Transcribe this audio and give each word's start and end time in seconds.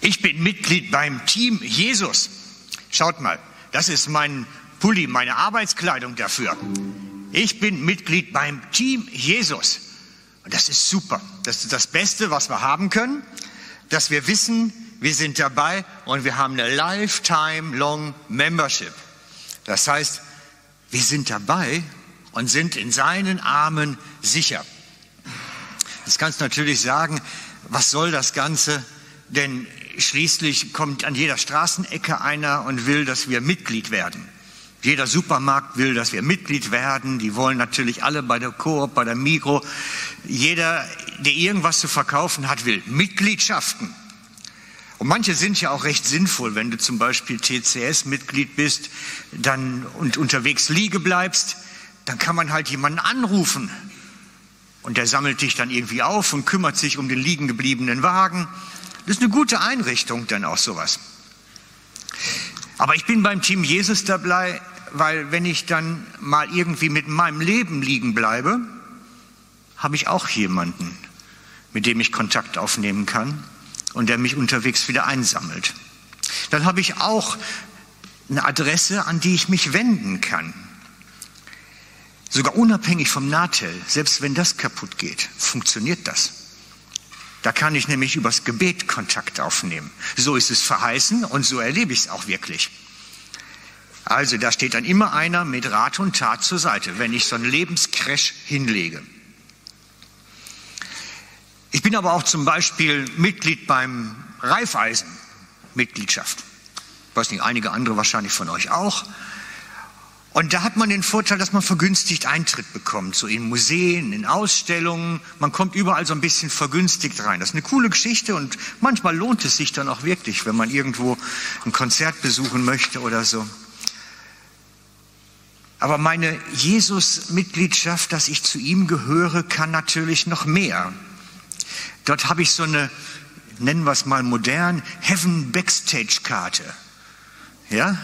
Ich 0.00 0.22
bin 0.22 0.42
Mitglied 0.42 0.90
beim 0.90 1.24
Team 1.26 1.60
Jesus. 1.62 2.30
Schaut 2.90 3.20
mal, 3.20 3.38
das 3.72 3.88
ist 3.88 4.08
mein 4.08 4.46
Pulli, 4.80 5.06
meine 5.06 5.36
Arbeitskleidung 5.36 6.16
dafür. 6.16 6.56
Ich 7.32 7.60
bin 7.60 7.84
Mitglied 7.84 8.32
beim 8.32 8.62
Team 8.72 9.06
Jesus. 9.12 9.80
Und 10.44 10.54
das 10.54 10.68
ist 10.68 10.88
super. 10.88 11.20
Das 11.44 11.64
ist 11.64 11.72
das 11.72 11.86
Beste, 11.86 12.30
was 12.30 12.48
wir 12.48 12.62
haben 12.62 12.88
können, 12.88 13.22
dass 13.90 14.10
wir 14.10 14.26
wissen, 14.26 14.72
wir 15.00 15.14
sind 15.14 15.38
dabei 15.38 15.84
und 16.06 16.24
wir 16.24 16.36
haben 16.36 16.54
eine 16.54 16.74
Lifetime 16.74 17.76
Long 17.76 18.14
Membership. 18.28 18.92
Das 19.64 19.86
heißt, 19.86 20.22
wir 20.90 21.02
sind 21.02 21.30
dabei 21.30 21.82
und 22.32 22.48
sind 22.48 22.76
in 22.76 22.90
seinen 22.90 23.38
Armen 23.38 23.98
sicher. 24.22 24.64
Jetzt 26.06 26.18
kannst 26.18 26.40
du 26.40 26.44
natürlich 26.44 26.80
sagen, 26.80 27.20
was 27.68 27.90
soll 27.90 28.10
das 28.10 28.32
Ganze? 28.32 28.82
Denn 29.28 29.66
schließlich 29.98 30.72
kommt 30.72 31.04
an 31.04 31.14
jeder 31.14 31.36
Straßenecke 31.36 32.20
einer 32.20 32.64
und 32.64 32.86
will, 32.86 33.04
dass 33.04 33.28
wir 33.28 33.40
Mitglied 33.40 33.90
werden. 33.90 34.26
Jeder 34.82 35.06
Supermarkt 35.06 35.76
will, 35.76 35.92
dass 35.92 36.12
wir 36.12 36.22
Mitglied 36.22 36.70
werden. 36.70 37.18
Die 37.18 37.34
wollen 37.34 37.58
natürlich 37.58 38.02
alle 38.02 38.22
bei 38.22 38.38
der 38.38 38.50
Coop, 38.50 38.94
bei 38.94 39.04
der 39.04 39.14
Migro. 39.14 39.62
Jeder, 40.24 40.86
der 41.18 41.32
irgendwas 41.32 41.80
zu 41.80 41.88
verkaufen 41.88 42.48
hat, 42.48 42.64
will 42.64 42.82
Mitgliedschaften. 42.86 43.94
Und 44.96 45.08
manche 45.08 45.34
sind 45.34 45.60
ja 45.60 45.70
auch 45.70 45.84
recht 45.84 46.06
sinnvoll, 46.06 46.54
wenn 46.54 46.70
du 46.70 46.78
zum 46.78 46.98
Beispiel 46.98 47.38
TCS-Mitglied 47.38 48.56
bist 48.56 48.90
dann, 49.32 49.86
und 49.98 50.16
unterwegs 50.16 50.68
liege 50.68 51.00
bleibst, 51.00 51.56
dann 52.04 52.18
kann 52.18 52.36
man 52.36 52.52
halt 52.52 52.68
jemanden 52.68 52.98
anrufen. 52.98 53.70
Und 54.82 54.96
der 54.96 55.06
sammelt 55.06 55.42
dich 55.42 55.54
dann 55.54 55.70
irgendwie 55.70 56.02
auf 56.02 56.32
und 56.32 56.46
kümmert 56.46 56.76
sich 56.76 56.96
um 56.96 57.08
den 57.08 57.18
liegen 57.18 57.48
gebliebenen 57.48 58.02
Wagen. 58.02 58.48
Das 59.06 59.16
ist 59.16 59.22
eine 59.22 59.30
gute 59.30 59.60
Einrichtung, 59.60 60.26
dann 60.26 60.44
auch 60.44 60.58
sowas. 60.58 60.98
Aber 62.78 62.94
ich 62.94 63.06
bin 63.06 63.22
beim 63.22 63.42
Team 63.42 63.64
Jesus 63.64 64.04
dabei, 64.04 64.60
weil 64.92 65.30
wenn 65.30 65.44
ich 65.44 65.66
dann 65.66 66.06
mal 66.18 66.48
irgendwie 66.50 66.88
mit 66.88 67.08
meinem 67.08 67.40
Leben 67.40 67.82
liegen 67.82 68.14
bleibe, 68.14 68.60
habe 69.76 69.96
ich 69.96 70.08
auch 70.08 70.28
jemanden, 70.28 70.96
mit 71.72 71.86
dem 71.86 72.00
ich 72.00 72.12
Kontakt 72.12 72.58
aufnehmen 72.58 73.06
kann 73.06 73.42
und 73.92 74.08
der 74.08 74.18
mich 74.18 74.36
unterwegs 74.36 74.88
wieder 74.88 75.06
einsammelt. 75.06 75.74
Dann 76.50 76.64
habe 76.64 76.80
ich 76.80 76.98
auch 76.98 77.36
eine 78.28 78.44
Adresse, 78.44 79.06
an 79.06 79.20
die 79.20 79.34
ich 79.34 79.48
mich 79.48 79.72
wenden 79.72 80.20
kann. 80.20 80.54
Sogar 82.28 82.54
unabhängig 82.56 83.08
vom 83.08 83.28
Nahtel, 83.28 83.74
selbst 83.88 84.22
wenn 84.22 84.34
das 84.34 84.56
kaputt 84.56 84.98
geht, 84.98 85.28
funktioniert 85.36 86.06
das. 86.06 86.39
Da 87.42 87.52
kann 87.52 87.74
ich 87.74 87.88
nämlich 87.88 88.16
übers 88.16 88.44
Gebet 88.44 88.86
Kontakt 88.86 89.40
aufnehmen. 89.40 89.90
So 90.16 90.36
ist 90.36 90.50
es 90.50 90.60
verheißen 90.60 91.24
und 91.24 91.44
so 91.44 91.58
erlebe 91.58 91.92
ich 91.92 92.00
es 92.00 92.08
auch 92.08 92.26
wirklich. 92.26 92.70
Also 94.04 94.36
da 94.36 94.50
steht 94.52 94.74
dann 94.74 94.84
immer 94.84 95.12
einer 95.12 95.44
mit 95.44 95.70
Rat 95.70 95.98
und 96.00 96.16
Tat 96.16 96.42
zur 96.42 96.58
Seite, 96.58 96.98
wenn 96.98 97.12
ich 97.12 97.26
so 97.26 97.36
einen 97.36 97.44
Lebenscrash 97.44 98.34
hinlege. 98.46 99.02
Ich 101.70 101.82
bin 101.82 101.94
aber 101.94 102.12
auch 102.12 102.24
zum 102.24 102.44
Beispiel 102.44 103.06
Mitglied 103.16 103.66
beim 103.66 104.16
Raiffeisen 104.40 105.06
Mitgliedschaft. 105.74 106.38
Ich 107.10 107.16
weiß 107.16 107.30
nicht, 107.30 107.42
einige 107.42 107.70
andere 107.70 107.96
wahrscheinlich 107.96 108.32
von 108.32 108.48
euch 108.48 108.70
auch. 108.70 109.04
Und 110.32 110.52
da 110.52 110.62
hat 110.62 110.76
man 110.76 110.90
den 110.90 111.02
Vorteil, 111.02 111.38
dass 111.38 111.52
man 111.52 111.60
vergünstigt 111.60 112.26
Eintritt 112.26 112.72
bekommt, 112.72 113.16
so 113.16 113.26
in 113.26 113.48
Museen, 113.48 114.12
in 114.12 114.26
Ausstellungen. 114.26 115.20
Man 115.40 115.50
kommt 115.50 115.74
überall 115.74 116.06
so 116.06 116.14
ein 116.14 116.20
bisschen 116.20 116.50
vergünstigt 116.50 117.24
rein. 117.24 117.40
Das 117.40 117.50
ist 117.50 117.54
eine 117.56 117.62
coole 117.62 117.90
Geschichte 117.90 118.36
und 118.36 118.56
manchmal 118.80 119.16
lohnt 119.16 119.44
es 119.44 119.56
sich 119.56 119.72
dann 119.72 119.88
auch 119.88 120.04
wirklich, 120.04 120.46
wenn 120.46 120.54
man 120.54 120.70
irgendwo 120.70 121.18
ein 121.64 121.72
Konzert 121.72 122.22
besuchen 122.22 122.64
möchte 122.64 123.00
oder 123.00 123.24
so. 123.24 123.44
Aber 125.80 125.98
meine 125.98 126.38
Jesus-Mitgliedschaft, 126.52 128.12
dass 128.12 128.28
ich 128.28 128.44
zu 128.44 128.58
ihm 128.58 128.86
gehöre, 128.86 129.42
kann 129.42 129.72
natürlich 129.72 130.26
noch 130.28 130.44
mehr. 130.44 130.92
Dort 132.04 132.28
habe 132.28 132.42
ich 132.42 132.52
so 132.52 132.62
eine, 132.62 132.88
nennen 133.58 133.84
wir 133.84 133.92
es 133.92 134.06
mal 134.06 134.22
modern, 134.22 134.82
Heaven 135.00 135.50
Backstage-Karte. 135.50 136.62
Ja? 137.70 137.98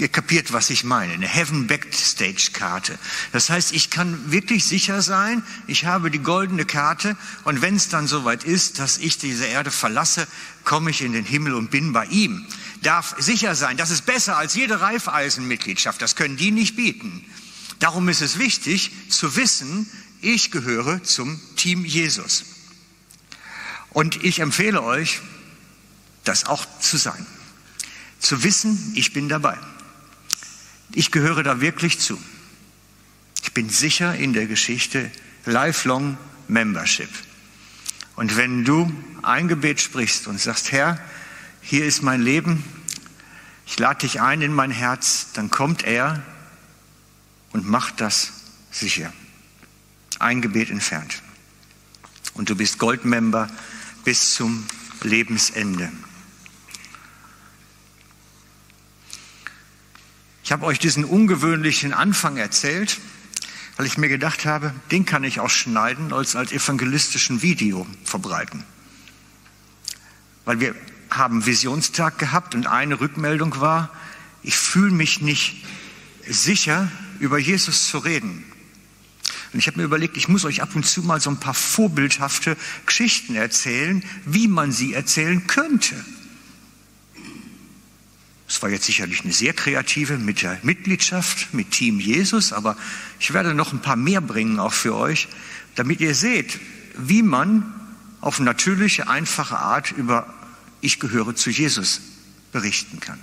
Ihr 0.00 0.08
kapiert, 0.08 0.52
was 0.52 0.70
ich 0.70 0.82
meine. 0.82 1.12
Eine 1.12 1.28
Heaven 1.28 1.68
Backstage-Karte. 1.68 2.98
Das 3.30 3.48
heißt, 3.48 3.72
ich 3.72 3.90
kann 3.90 4.32
wirklich 4.32 4.64
sicher 4.64 5.02
sein, 5.02 5.44
ich 5.68 5.84
habe 5.84 6.10
die 6.10 6.18
goldene 6.18 6.64
Karte 6.64 7.16
und 7.44 7.62
wenn 7.62 7.76
es 7.76 7.90
dann 7.90 8.08
soweit 8.08 8.42
ist, 8.42 8.80
dass 8.80 8.98
ich 8.98 9.18
diese 9.18 9.46
Erde 9.46 9.70
verlasse, 9.70 10.26
komme 10.64 10.90
ich 10.90 11.00
in 11.00 11.12
den 11.12 11.24
Himmel 11.24 11.54
und 11.54 11.70
bin 11.70 11.92
bei 11.92 12.06
ihm. 12.06 12.44
Darf 12.82 13.14
sicher 13.18 13.54
sein, 13.54 13.76
das 13.76 13.90
ist 13.90 14.04
besser 14.04 14.36
als 14.36 14.54
jede 14.54 14.80
Reifeisenmitgliedschaft. 14.80 16.02
Das 16.02 16.16
können 16.16 16.36
die 16.36 16.50
nicht 16.50 16.74
bieten. 16.74 17.24
Darum 17.78 18.08
ist 18.08 18.20
es 18.20 18.38
wichtig 18.38 18.90
zu 19.10 19.36
wissen, 19.36 19.88
ich 20.20 20.50
gehöre 20.50 21.04
zum 21.04 21.40
Team 21.54 21.84
Jesus. 21.84 22.44
Und 23.90 24.24
ich 24.24 24.40
empfehle 24.40 24.82
euch, 24.82 25.20
das 26.24 26.46
auch 26.46 26.66
zu 26.80 26.96
sein. 26.96 27.24
Zu 28.18 28.42
wissen, 28.42 28.92
ich 28.96 29.12
bin 29.12 29.28
dabei. 29.28 29.56
Ich 30.92 31.10
gehöre 31.10 31.42
da 31.42 31.60
wirklich 31.60 31.98
zu. 31.98 32.20
Ich 33.42 33.52
bin 33.52 33.68
sicher 33.68 34.14
in 34.14 34.32
der 34.32 34.46
Geschichte 34.46 35.10
Lifelong 35.44 36.16
Membership. 36.48 37.10
Und 38.16 38.36
wenn 38.36 38.64
du 38.64 38.92
ein 39.22 39.48
Gebet 39.48 39.80
sprichst 39.80 40.26
und 40.26 40.40
sagst, 40.40 40.72
Herr, 40.72 41.00
hier 41.60 41.84
ist 41.84 42.02
mein 42.02 42.22
Leben, 42.22 42.64
ich 43.66 43.78
lade 43.78 44.00
dich 44.00 44.20
ein 44.20 44.42
in 44.42 44.52
mein 44.52 44.70
Herz, 44.70 45.28
dann 45.32 45.50
kommt 45.50 45.84
er 45.84 46.22
und 47.52 47.66
macht 47.66 48.00
das 48.00 48.32
sicher. 48.70 49.12
Ein 50.18 50.42
Gebet 50.42 50.70
entfernt. 50.70 51.22
Und 52.34 52.50
du 52.50 52.56
bist 52.56 52.78
Goldmember 52.78 53.48
bis 54.04 54.34
zum 54.34 54.66
Lebensende. 55.02 55.90
Ich 60.44 60.52
habe 60.52 60.66
euch 60.66 60.78
diesen 60.78 61.06
ungewöhnlichen 61.06 61.94
Anfang 61.94 62.36
erzählt, 62.36 63.00
weil 63.78 63.86
ich 63.86 63.96
mir 63.96 64.10
gedacht 64.10 64.44
habe, 64.44 64.74
den 64.90 65.06
kann 65.06 65.24
ich 65.24 65.40
auch 65.40 65.48
schneiden 65.48 66.12
als 66.12 66.36
als 66.36 66.52
evangelistischen 66.52 67.40
Video 67.40 67.86
verbreiten. 68.04 68.62
Weil 70.44 70.60
wir 70.60 70.74
haben 71.10 71.46
Visionstag 71.46 72.18
gehabt 72.18 72.54
und 72.54 72.66
eine 72.66 73.00
Rückmeldung 73.00 73.58
war, 73.60 73.90
ich 74.42 74.56
fühle 74.56 74.90
mich 74.90 75.22
nicht 75.22 75.64
sicher, 76.28 76.92
über 77.20 77.38
Jesus 77.38 77.88
zu 77.88 77.96
reden. 77.96 78.44
Und 79.54 79.60
ich 79.60 79.66
habe 79.66 79.78
mir 79.78 79.84
überlegt, 79.84 80.18
ich 80.18 80.28
muss 80.28 80.44
euch 80.44 80.60
ab 80.60 80.76
und 80.76 80.84
zu 80.84 81.02
mal 81.02 81.22
so 81.22 81.30
ein 81.30 81.40
paar 81.40 81.54
vorbildhafte 81.54 82.58
Geschichten 82.84 83.34
erzählen, 83.34 84.04
wie 84.26 84.48
man 84.48 84.72
sie 84.72 84.92
erzählen 84.92 85.46
könnte. 85.46 85.94
Es 88.54 88.62
war 88.62 88.70
jetzt 88.70 88.84
sicherlich 88.84 89.24
eine 89.24 89.32
sehr 89.32 89.52
kreative 89.52 90.16
mit 90.16 90.42
der 90.42 90.60
Mitgliedschaft, 90.62 91.52
mit 91.52 91.72
Team 91.72 91.98
Jesus, 91.98 92.52
aber 92.52 92.76
ich 93.18 93.34
werde 93.34 93.52
noch 93.52 93.72
ein 93.72 93.82
paar 93.82 93.96
mehr 93.96 94.20
bringen 94.20 94.60
auch 94.60 94.72
für 94.72 94.94
euch, 94.94 95.26
damit 95.74 96.00
ihr 96.00 96.14
seht, 96.14 96.60
wie 96.96 97.24
man 97.24 97.64
auf 98.20 98.38
natürliche, 98.38 99.08
einfache 99.08 99.58
Art 99.58 99.90
über 99.90 100.32
Ich 100.80 101.00
gehöre 101.00 101.34
zu 101.34 101.50
Jesus 101.50 102.00
berichten 102.52 103.00
kann. 103.00 103.18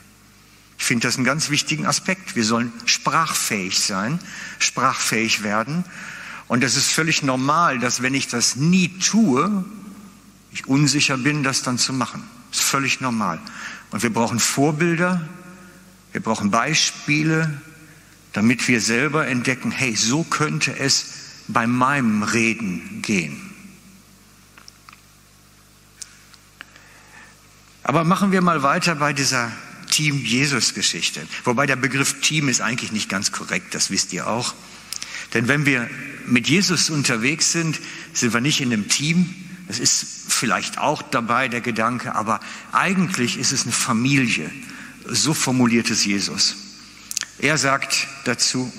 Ich 0.78 0.84
finde 0.84 1.08
das 1.08 1.16
einen 1.16 1.24
ganz 1.24 1.50
wichtigen 1.50 1.86
Aspekt. 1.86 2.36
Wir 2.36 2.44
sollen 2.44 2.74
sprachfähig 2.84 3.80
sein, 3.80 4.20
sprachfähig 4.59 5.44
werden. 5.44 5.86
Und 6.50 6.62
es 6.62 6.75
ist 6.75 6.91
völlig 6.91 7.24
normal, 7.24 7.80
dass 7.80 8.02
wenn 8.02 8.16
ich 8.16 8.28
das 8.28 8.58
nie 8.58 8.90
tue, 9.00 9.64
ich 10.52 10.67
unsicher 10.67 11.17
bin, 11.17 11.41
das 11.41 11.64
dann 11.64 11.78
zu 11.78 11.94
machen. 11.94 12.22
Das 12.50 12.59
ist 12.59 12.66
völlig 12.66 13.00
normal. 13.00 13.40
Und 13.91 14.03
wir 14.03 14.11
brauchen 14.11 14.40
Vorbilder, 14.40 15.28
wir 16.14 16.22
brauchen 16.22 16.49
Beispiele, 16.52 17.61
damit 18.34 18.67
wir 18.67 18.82
selber 18.82 19.28
entdecken, 19.28 19.72
hey, 19.72 19.96
so 19.96 20.23
könnte 20.23 20.78
es 20.78 21.14
bei 21.47 21.67
meinem 21.67 22.23
Reden 22.23 23.02
gehen. 23.02 23.52
Aber 27.84 28.03
machen 28.03 28.32
wir 28.32 28.41
mal 28.41 28.64
weiter 28.64 28.96
bei 28.96 29.11
dieser 29.11 29.52
Team 29.90 30.23
Jesus 30.23 30.73
Geschichte. 30.73 31.22
Wobei 31.43 31.66
der 31.66 31.76
Begriff 31.76 32.22
Team 32.22 32.47
ist 32.47 32.61
eigentlich 32.61 32.93
nicht 32.93 33.09
ganz 33.09 33.34
korrekt, 33.34 33.76
das 33.76 33.90
wisst 33.90 34.14
ihr 34.14 34.28
auch. 34.28 34.53
Denn 35.34 35.47
wenn 35.47 35.66
wir 35.66 35.90
mit 36.26 36.47
Jesus 36.47 36.90
unterwegs 36.90 37.52
sind, 37.52 37.79
sind 38.14 38.34
wir 38.34 38.41
nicht 38.41 38.61
in 38.61 38.72
einem 38.72 38.88
Team, 38.88 39.34
es 39.67 39.79
ist 39.79 40.05
vielleicht 40.28 40.78
auch 40.78 41.02
dabei 41.02 41.47
der 41.47 41.61
Gedanke, 41.61 42.16
aber 42.16 42.40
eigentlich 42.72 43.37
ist 43.37 43.52
es 43.52 43.63
eine 43.63 43.72
Familie. 43.72 44.49
So 45.05 45.34
formuliert 45.34 45.90
es 45.90 46.05
Jesus. 46.05 46.55
Er 47.40 47.58
sagt 47.58 48.08
dazu, 48.25 48.72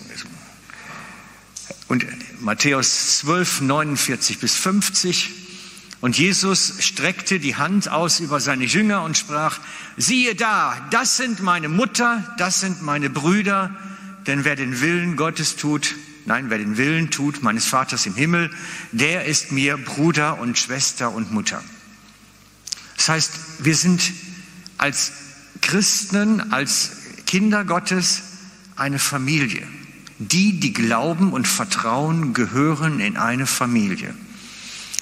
und 1.89 2.07
Matthäus 2.41 3.19
12, 3.19 3.63
49 3.63 4.39
bis 4.39 4.55
50, 4.55 5.31
Und 6.03 6.19
Jesus 6.19 6.75
streckte 6.81 7.39
die 7.39 7.55
Hand 7.55 7.89
aus 7.89 8.19
über 8.19 8.41
seine 8.41 8.65
Jünger 8.65 9.05
und 9.05 9.17
sprach, 9.17 9.61
siehe 9.97 10.35
da, 10.35 10.89
das 10.91 11.17
sind 11.17 11.41
meine 11.41 11.69
Mutter, 11.69 12.35
das 12.39 12.61
sind 12.61 12.83
meine 12.83 13.09
Brüder, 13.09 13.71
denn 14.27 14.45
wer 14.45 14.57
den 14.57 14.81
Willen 14.81 15.17
Gottes 15.17 15.55
tut, 15.55 15.95
nein, 16.25 16.51
wer 16.51 16.59
den 16.59 16.77
Willen 16.77 17.11
tut 17.11 17.43
meines 17.43 17.67
Vaters 17.67 18.07
im 18.07 18.15
Himmel, 18.15 18.51
der 18.93 19.25
ist 19.25 19.53
mir 19.53 19.77
Bruder 19.77 20.39
und 20.39 20.59
Schwester 20.59 21.13
und 21.13 21.33
Mutter. 21.33 21.63
Das 22.97 23.09
heißt, 23.09 23.33
wir 23.61 23.75
sind 23.75 24.13
als 24.79 25.13
Christen, 25.61 26.53
als 26.53 26.93
Kinder 27.27 27.65
Gottes 27.65 28.23
eine 28.77 28.99
Familie. 28.99 29.67
Die, 30.19 30.61
die 30.61 30.73
glauben 30.73 31.33
und 31.33 31.49
vertrauen, 31.49 32.33
gehören 32.33 33.01
in 33.01 33.17
eine 33.17 33.47
Familie. 33.47 34.15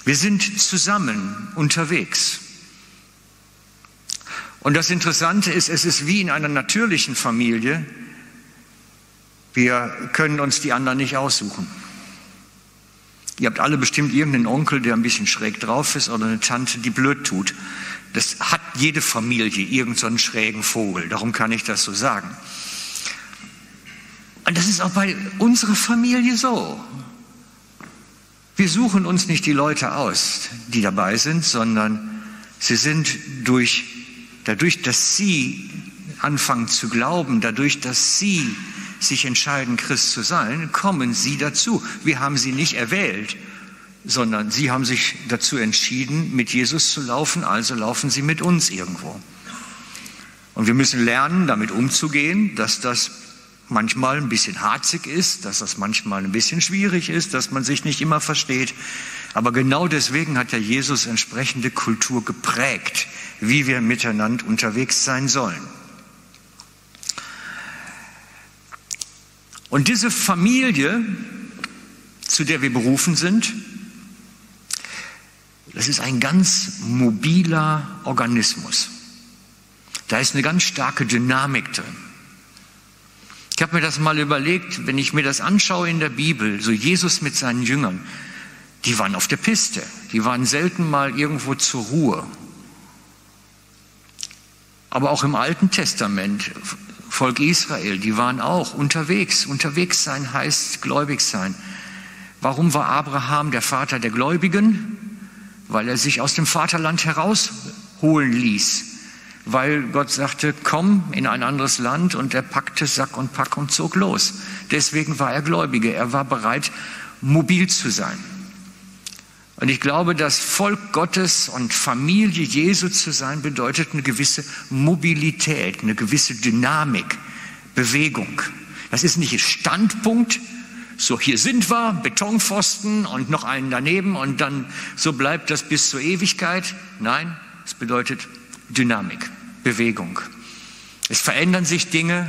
Wir 0.03 0.15
sind 0.15 0.59
zusammen 0.59 1.49
unterwegs. 1.55 2.39
Und 4.61 4.75
das 4.75 4.89
Interessante 4.89 5.51
ist, 5.51 5.69
es 5.69 5.85
ist 5.85 6.07
wie 6.07 6.21
in 6.21 6.29
einer 6.29 6.47
natürlichen 6.47 7.15
Familie. 7.15 7.85
Wir 9.53 10.09
können 10.13 10.39
uns 10.39 10.61
die 10.61 10.73
anderen 10.73 10.97
nicht 10.97 11.17
aussuchen. 11.17 11.67
Ihr 13.39 13.47
habt 13.47 13.59
alle 13.59 13.77
bestimmt 13.77 14.13
irgendeinen 14.13 14.45
Onkel, 14.45 14.81
der 14.81 14.93
ein 14.93 15.01
bisschen 15.01 15.27
schräg 15.27 15.59
drauf 15.59 15.95
ist 15.95 16.09
oder 16.09 16.25
eine 16.25 16.39
Tante, 16.39 16.77
die 16.77 16.91
blöd 16.91 17.25
tut. 17.25 17.55
Das 18.13 18.37
hat 18.39 18.61
jede 18.75 19.01
Familie, 19.01 19.65
irgendeinen 19.65 20.17
so 20.17 20.23
schrägen 20.23 20.63
Vogel. 20.63 21.09
Darum 21.09 21.31
kann 21.31 21.51
ich 21.51 21.63
das 21.63 21.83
so 21.83 21.93
sagen. 21.93 22.29
Und 24.45 24.57
das 24.57 24.67
ist 24.67 24.81
auch 24.81 24.91
bei 24.91 25.15
unserer 25.39 25.75
Familie 25.75 26.37
so. 26.37 26.79
Wir 28.55 28.69
suchen 28.69 29.05
uns 29.05 29.27
nicht 29.27 29.45
die 29.45 29.53
Leute 29.53 29.95
aus, 29.95 30.49
die 30.67 30.81
dabei 30.81 31.17
sind, 31.17 31.43
sondern 31.43 32.21
sie 32.59 32.75
sind 32.75 33.17
durch, 33.43 33.85
dadurch, 34.43 34.81
dass 34.83 35.15
sie 35.17 35.69
anfangen 36.19 36.67
zu 36.67 36.89
glauben, 36.89 37.41
dadurch, 37.41 37.79
dass 37.79 38.19
sie 38.19 38.55
sich 39.03 39.25
entscheiden, 39.25 39.77
Christ 39.77 40.11
zu 40.11 40.21
sein, 40.21 40.71
kommen 40.71 41.13
sie 41.13 41.37
dazu. 41.37 41.83
Wir 42.03 42.19
haben 42.19 42.37
sie 42.37 42.51
nicht 42.51 42.73
erwählt, 42.73 43.35
sondern 44.05 44.51
sie 44.51 44.71
haben 44.71 44.85
sich 44.85 45.15
dazu 45.27 45.57
entschieden, 45.57 46.35
mit 46.35 46.51
Jesus 46.51 46.91
zu 46.91 47.01
laufen, 47.01 47.43
also 47.43 47.75
laufen 47.75 48.09
sie 48.09 48.21
mit 48.21 48.41
uns 48.41 48.69
irgendwo. 48.69 49.19
Und 50.53 50.67
wir 50.67 50.73
müssen 50.73 51.03
lernen, 51.03 51.47
damit 51.47 51.71
umzugehen, 51.71 52.55
dass 52.55 52.81
das 52.81 53.11
manchmal 53.69 54.17
ein 54.17 54.29
bisschen 54.29 54.61
harzig 54.61 55.07
ist, 55.07 55.45
dass 55.45 55.59
das 55.59 55.77
manchmal 55.77 56.23
ein 56.23 56.31
bisschen 56.31 56.61
schwierig 56.61 57.09
ist, 57.09 57.33
dass 57.33 57.51
man 57.51 57.63
sich 57.63 57.85
nicht 57.85 58.01
immer 58.01 58.19
versteht. 58.19 58.73
Aber 59.33 59.53
genau 59.53 59.87
deswegen 59.87 60.37
hat 60.37 60.51
ja 60.51 60.57
Jesus 60.57 61.05
entsprechende 61.05 61.71
Kultur 61.71 62.25
geprägt, 62.25 63.07
wie 63.39 63.67
wir 63.67 63.79
miteinander 63.79 64.45
unterwegs 64.45 65.05
sein 65.05 65.29
sollen. 65.29 65.61
Und 69.71 69.87
diese 69.87 70.11
Familie, 70.11 71.03
zu 72.27 72.43
der 72.43 72.61
wir 72.61 72.71
berufen 72.71 73.15
sind, 73.15 73.53
das 75.73 75.87
ist 75.87 76.01
ein 76.01 76.19
ganz 76.19 76.79
mobiler 76.81 78.01
Organismus. 78.03 78.89
Da 80.09 80.19
ist 80.19 80.33
eine 80.33 80.43
ganz 80.43 80.63
starke 80.63 81.05
Dynamik 81.05 81.71
drin. 81.71 81.95
Ich 83.55 83.61
habe 83.61 83.75
mir 83.75 83.81
das 83.81 83.97
mal 83.97 84.19
überlegt, 84.19 84.85
wenn 84.87 84.97
ich 84.97 85.13
mir 85.13 85.23
das 85.23 85.39
anschaue 85.39 85.89
in 85.89 86.01
der 86.01 86.09
Bibel, 86.09 86.61
so 86.61 86.71
Jesus 86.71 87.21
mit 87.21 87.37
seinen 87.37 87.63
Jüngern, 87.63 88.01
die 88.83 88.99
waren 88.99 89.15
auf 89.15 89.29
der 89.29 89.37
Piste, 89.37 89.81
die 90.11 90.25
waren 90.25 90.45
selten 90.45 90.89
mal 90.89 91.17
irgendwo 91.17 91.55
zur 91.55 91.83
Ruhe. 91.83 92.27
Aber 94.89 95.11
auch 95.11 95.23
im 95.23 95.35
Alten 95.35 95.71
Testament, 95.71 96.51
Volk 97.21 97.39
Israel, 97.39 97.99
die 97.99 98.17
waren 98.17 98.41
auch 98.41 98.73
unterwegs. 98.73 99.45
Unterwegs 99.45 100.03
sein 100.03 100.33
heißt 100.33 100.81
gläubig 100.81 101.21
sein. 101.21 101.53
Warum 102.41 102.73
war 102.73 102.87
Abraham 102.87 103.51
der 103.51 103.61
Vater 103.61 103.99
der 103.99 104.09
Gläubigen? 104.09 105.19
Weil 105.67 105.87
er 105.87 105.97
sich 105.97 106.19
aus 106.19 106.33
dem 106.33 106.47
Vaterland 106.47 107.05
herausholen 107.05 108.33
ließ 108.33 108.85
weil 109.45 109.83
Gott 109.83 110.11
sagte, 110.11 110.53
komm 110.63 111.03
in 111.11 111.25
ein 111.25 111.41
anderes 111.41 111.79
Land 111.79 112.13
und 112.13 112.33
er 112.35 112.43
packte 112.43 112.85
Sack 112.85 113.17
und 113.17 113.33
Pack 113.33 113.57
und 113.57 113.71
zog 113.71 113.95
los. 113.95 114.35
Deswegen 114.69 115.17
war 115.17 115.33
er 115.33 115.41
Gläubige. 115.41 115.93
Er 115.93 116.13
war 116.13 116.25
bereit, 116.25 116.71
mobil 117.21 117.67
zu 117.67 117.89
sein. 117.89 118.17
Und 119.61 119.69
ich 119.69 119.79
glaube, 119.79 120.15
das 120.15 120.39
Volk 120.39 120.91
Gottes 120.91 121.47
und 121.47 121.71
Familie 121.71 122.43
Jesu 122.43 122.89
zu 122.89 123.11
sein, 123.11 123.43
bedeutet 123.43 123.89
eine 123.93 124.01
gewisse 124.01 124.43
Mobilität, 124.71 125.83
eine 125.83 125.93
gewisse 125.93 126.33
Dynamik, 126.33 127.05
Bewegung. 127.75 128.41
Das 128.89 129.03
ist 129.03 129.17
nicht 129.17 129.39
Standpunkt, 129.39 130.39
so 130.97 131.19
hier 131.19 131.37
sind 131.37 131.69
wir, 131.69 131.93
Betonpfosten 132.01 133.05
und 133.05 133.29
noch 133.29 133.43
einen 133.43 133.69
daneben 133.69 134.15
und 134.15 134.41
dann 134.41 134.65
so 134.95 135.13
bleibt 135.13 135.51
das 135.51 135.61
bis 135.61 135.91
zur 135.91 136.01
Ewigkeit. 136.01 136.73
Nein, 136.99 137.37
es 137.63 137.75
bedeutet 137.75 138.27
Dynamik, 138.69 139.29
Bewegung. 139.63 140.19
Es 141.07 141.21
verändern 141.21 141.65
sich 141.65 141.91
Dinge, 141.91 142.25